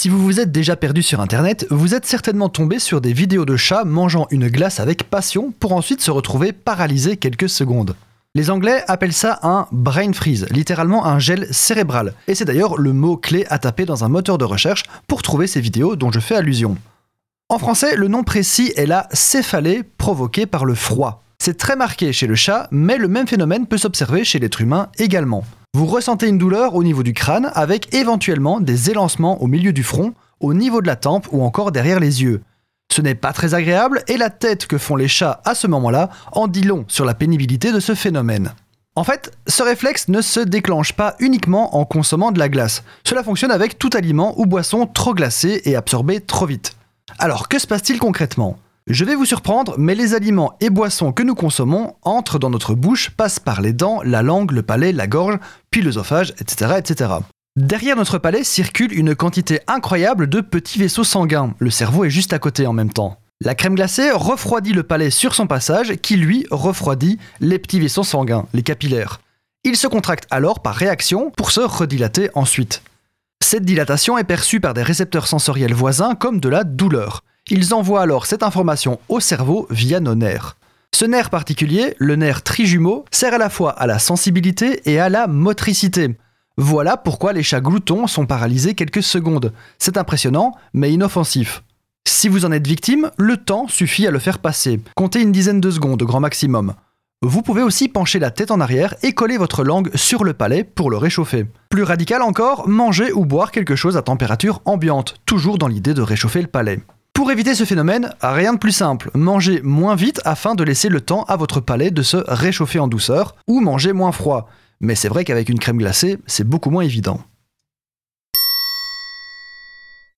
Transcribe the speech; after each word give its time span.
Si 0.00 0.08
vous 0.08 0.22
vous 0.22 0.38
êtes 0.38 0.52
déjà 0.52 0.76
perdu 0.76 1.02
sur 1.02 1.20
internet, 1.20 1.66
vous 1.70 1.92
êtes 1.92 2.06
certainement 2.06 2.48
tombé 2.48 2.78
sur 2.78 3.00
des 3.00 3.12
vidéos 3.12 3.44
de 3.44 3.56
chats 3.56 3.82
mangeant 3.82 4.28
une 4.30 4.46
glace 4.46 4.78
avec 4.78 5.02
passion 5.02 5.52
pour 5.58 5.72
ensuite 5.72 6.00
se 6.00 6.12
retrouver 6.12 6.52
paralysés 6.52 7.16
quelques 7.16 7.48
secondes. 7.48 7.96
Les 8.36 8.48
Anglais 8.48 8.84
appellent 8.86 9.12
ça 9.12 9.40
un 9.42 9.66
brain 9.72 10.12
freeze, 10.12 10.46
littéralement 10.52 11.04
un 11.04 11.18
gel 11.18 11.52
cérébral, 11.52 12.14
et 12.28 12.36
c'est 12.36 12.44
d'ailleurs 12.44 12.78
le 12.78 12.92
mot 12.92 13.16
clé 13.16 13.44
à 13.50 13.58
taper 13.58 13.86
dans 13.86 14.04
un 14.04 14.08
moteur 14.08 14.38
de 14.38 14.44
recherche 14.44 14.84
pour 15.08 15.22
trouver 15.22 15.48
ces 15.48 15.60
vidéos 15.60 15.96
dont 15.96 16.12
je 16.12 16.20
fais 16.20 16.36
allusion. 16.36 16.78
En 17.48 17.58
français, 17.58 17.96
le 17.96 18.06
nom 18.06 18.22
précis 18.22 18.72
est 18.76 18.86
la 18.86 19.08
céphalée 19.12 19.82
provoquée 19.82 20.46
par 20.46 20.64
le 20.64 20.76
froid. 20.76 21.24
C'est 21.40 21.58
très 21.58 21.74
marqué 21.74 22.12
chez 22.12 22.28
le 22.28 22.36
chat, 22.36 22.68
mais 22.70 22.98
le 22.98 23.08
même 23.08 23.26
phénomène 23.26 23.66
peut 23.66 23.78
s'observer 23.78 24.22
chez 24.22 24.38
l'être 24.38 24.60
humain 24.60 24.90
également. 24.96 25.42
Vous 25.78 25.86
ressentez 25.86 26.26
une 26.26 26.38
douleur 26.38 26.74
au 26.74 26.82
niveau 26.82 27.04
du 27.04 27.12
crâne 27.12 27.52
avec 27.54 27.94
éventuellement 27.94 28.58
des 28.58 28.90
élancements 28.90 29.40
au 29.40 29.46
milieu 29.46 29.72
du 29.72 29.84
front, 29.84 30.12
au 30.40 30.52
niveau 30.52 30.82
de 30.82 30.88
la 30.88 30.96
tempe 30.96 31.28
ou 31.30 31.44
encore 31.44 31.70
derrière 31.70 32.00
les 32.00 32.20
yeux. 32.20 32.42
Ce 32.92 33.00
n'est 33.00 33.14
pas 33.14 33.32
très 33.32 33.54
agréable 33.54 34.02
et 34.08 34.16
la 34.16 34.28
tête 34.28 34.66
que 34.66 34.76
font 34.76 34.96
les 34.96 35.06
chats 35.06 35.40
à 35.44 35.54
ce 35.54 35.68
moment-là 35.68 36.10
en 36.32 36.48
dit 36.48 36.64
long 36.64 36.84
sur 36.88 37.04
la 37.04 37.14
pénibilité 37.14 37.70
de 37.70 37.78
ce 37.78 37.94
phénomène. 37.94 38.54
En 38.96 39.04
fait, 39.04 39.30
ce 39.46 39.62
réflexe 39.62 40.08
ne 40.08 40.20
se 40.20 40.40
déclenche 40.40 40.94
pas 40.94 41.14
uniquement 41.20 41.76
en 41.76 41.84
consommant 41.84 42.32
de 42.32 42.40
la 42.40 42.48
glace. 42.48 42.82
Cela 43.04 43.22
fonctionne 43.22 43.52
avec 43.52 43.78
tout 43.78 43.90
aliment 43.94 44.34
ou 44.36 44.46
boisson 44.46 44.84
trop 44.84 45.14
glacé 45.14 45.62
et 45.64 45.76
absorbé 45.76 46.18
trop 46.20 46.46
vite. 46.46 46.74
Alors, 47.20 47.48
que 47.48 47.60
se 47.60 47.68
passe-t-il 47.68 48.00
concrètement? 48.00 48.58
Je 48.88 49.04
vais 49.04 49.14
vous 49.14 49.26
surprendre, 49.26 49.74
mais 49.76 49.94
les 49.94 50.14
aliments 50.14 50.56
et 50.60 50.70
boissons 50.70 51.12
que 51.12 51.22
nous 51.22 51.34
consommons 51.34 51.94
entrent 52.02 52.38
dans 52.38 52.48
notre 52.48 52.74
bouche, 52.74 53.10
passent 53.10 53.38
par 53.38 53.60
les 53.60 53.74
dents, 53.74 54.00
la 54.02 54.22
langue, 54.22 54.52
le 54.52 54.62
palais, 54.62 54.92
la 54.92 55.06
gorge, 55.06 55.38
puis 55.70 55.82
l'œsophage, 55.82 56.32
etc., 56.40 56.76
etc. 56.78 57.10
Derrière 57.56 57.96
notre 57.96 58.16
palais 58.16 58.44
circule 58.44 58.96
une 58.96 59.14
quantité 59.14 59.60
incroyable 59.66 60.26
de 60.26 60.40
petits 60.40 60.78
vaisseaux 60.78 61.04
sanguins. 61.04 61.54
Le 61.58 61.70
cerveau 61.70 62.04
est 62.04 62.10
juste 62.10 62.32
à 62.32 62.38
côté 62.38 62.66
en 62.66 62.72
même 62.72 62.92
temps. 62.92 63.18
La 63.44 63.54
crème 63.54 63.74
glacée 63.74 64.10
refroidit 64.10 64.72
le 64.72 64.82
palais 64.82 65.10
sur 65.10 65.34
son 65.34 65.46
passage, 65.46 65.96
qui 65.96 66.16
lui 66.16 66.46
refroidit 66.50 67.18
les 67.40 67.58
petits 67.58 67.80
vaisseaux 67.80 68.04
sanguins, 68.04 68.46
les 68.54 68.62
capillaires. 68.62 69.20
Ils 69.64 69.76
se 69.76 69.86
contractent 69.86 70.26
alors 70.30 70.60
par 70.60 70.74
réaction 70.74 71.30
pour 71.30 71.50
se 71.50 71.60
redilater 71.60 72.30
ensuite. 72.34 72.82
Cette 73.44 73.64
dilatation 73.64 74.16
est 74.16 74.24
perçue 74.24 74.60
par 74.60 74.72
des 74.72 74.82
récepteurs 74.82 75.26
sensoriels 75.26 75.74
voisins 75.74 76.14
comme 76.14 76.40
de 76.40 76.48
la 76.48 76.64
douleur. 76.64 77.22
Ils 77.50 77.72
envoient 77.72 78.02
alors 78.02 78.26
cette 78.26 78.42
information 78.42 79.00
au 79.08 79.20
cerveau 79.20 79.66
via 79.70 80.00
nos 80.00 80.14
nerfs. 80.14 80.56
Ce 80.94 81.04
nerf 81.04 81.30
particulier, 81.30 81.94
le 81.98 82.16
nerf 82.16 82.42
trijumeau, 82.42 83.04
sert 83.10 83.34
à 83.34 83.38
la 83.38 83.50
fois 83.50 83.70
à 83.70 83.86
la 83.86 83.98
sensibilité 83.98 84.82
et 84.90 84.98
à 84.98 85.08
la 85.08 85.26
motricité. 85.26 86.16
Voilà 86.56 86.96
pourquoi 86.96 87.32
les 87.32 87.42
chats 87.42 87.60
gloutons 87.60 88.06
sont 88.06 88.26
paralysés 88.26 88.74
quelques 88.74 89.02
secondes. 89.02 89.52
C'est 89.78 89.96
impressionnant, 89.96 90.54
mais 90.74 90.92
inoffensif. 90.92 91.62
Si 92.06 92.28
vous 92.28 92.44
en 92.44 92.52
êtes 92.52 92.66
victime, 92.66 93.10
le 93.16 93.36
temps 93.36 93.68
suffit 93.68 94.06
à 94.06 94.10
le 94.10 94.18
faire 94.18 94.40
passer. 94.40 94.80
Comptez 94.96 95.20
une 95.20 95.32
dizaine 95.32 95.60
de 95.60 95.70
secondes, 95.70 96.02
grand 96.02 96.20
maximum. 96.20 96.74
Vous 97.22 97.42
pouvez 97.42 97.62
aussi 97.62 97.88
pencher 97.88 98.18
la 98.18 98.30
tête 98.30 98.50
en 98.50 98.60
arrière 98.60 98.94
et 99.02 99.12
coller 99.12 99.38
votre 99.38 99.64
langue 99.64 99.90
sur 99.94 100.24
le 100.24 100.34
palais 100.34 100.64
pour 100.64 100.90
le 100.90 100.96
réchauffer. 100.96 101.46
Plus 101.68 101.82
radical 101.82 102.22
encore, 102.22 102.68
manger 102.68 103.12
ou 103.12 103.24
boire 103.24 103.52
quelque 103.52 103.76
chose 103.76 103.96
à 103.96 104.02
température 104.02 104.60
ambiante, 104.64 105.16
toujours 105.26 105.58
dans 105.58 105.68
l'idée 105.68 105.94
de 105.94 106.02
réchauffer 106.02 106.42
le 106.42 106.48
palais. 106.48 106.80
Pour 107.18 107.32
éviter 107.32 107.56
ce 107.56 107.64
phénomène, 107.64 108.14
rien 108.22 108.52
de 108.54 108.60
plus 108.60 108.70
simple, 108.70 109.10
mangez 109.12 109.60
moins 109.64 109.96
vite 109.96 110.20
afin 110.24 110.54
de 110.54 110.62
laisser 110.62 110.88
le 110.88 111.00
temps 111.00 111.24
à 111.24 111.34
votre 111.34 111.58
palais 111.58 111.90
de 111.90 112.02
se 112.02 112.18
réchauffer 112.28 112.78
en 112.78 112.86
douceur, 112.86 113.34
ou 113.48 113.60
manger 113.60 113.92
moins 113.92 114.12
froid. 114.12 114.48
Mais 114.80 114.94
c'est 114.94 115.08
vrai 115.08 115.24
qu'avec 115.24 115.48
une 115.48 115.58
crème 115.58 115.78
glacée, 115.78 116.18
c'est 116.28 116.46
beaucoup 116.46 116.70
moins 116.70 116.84
évident. 116.84 117.18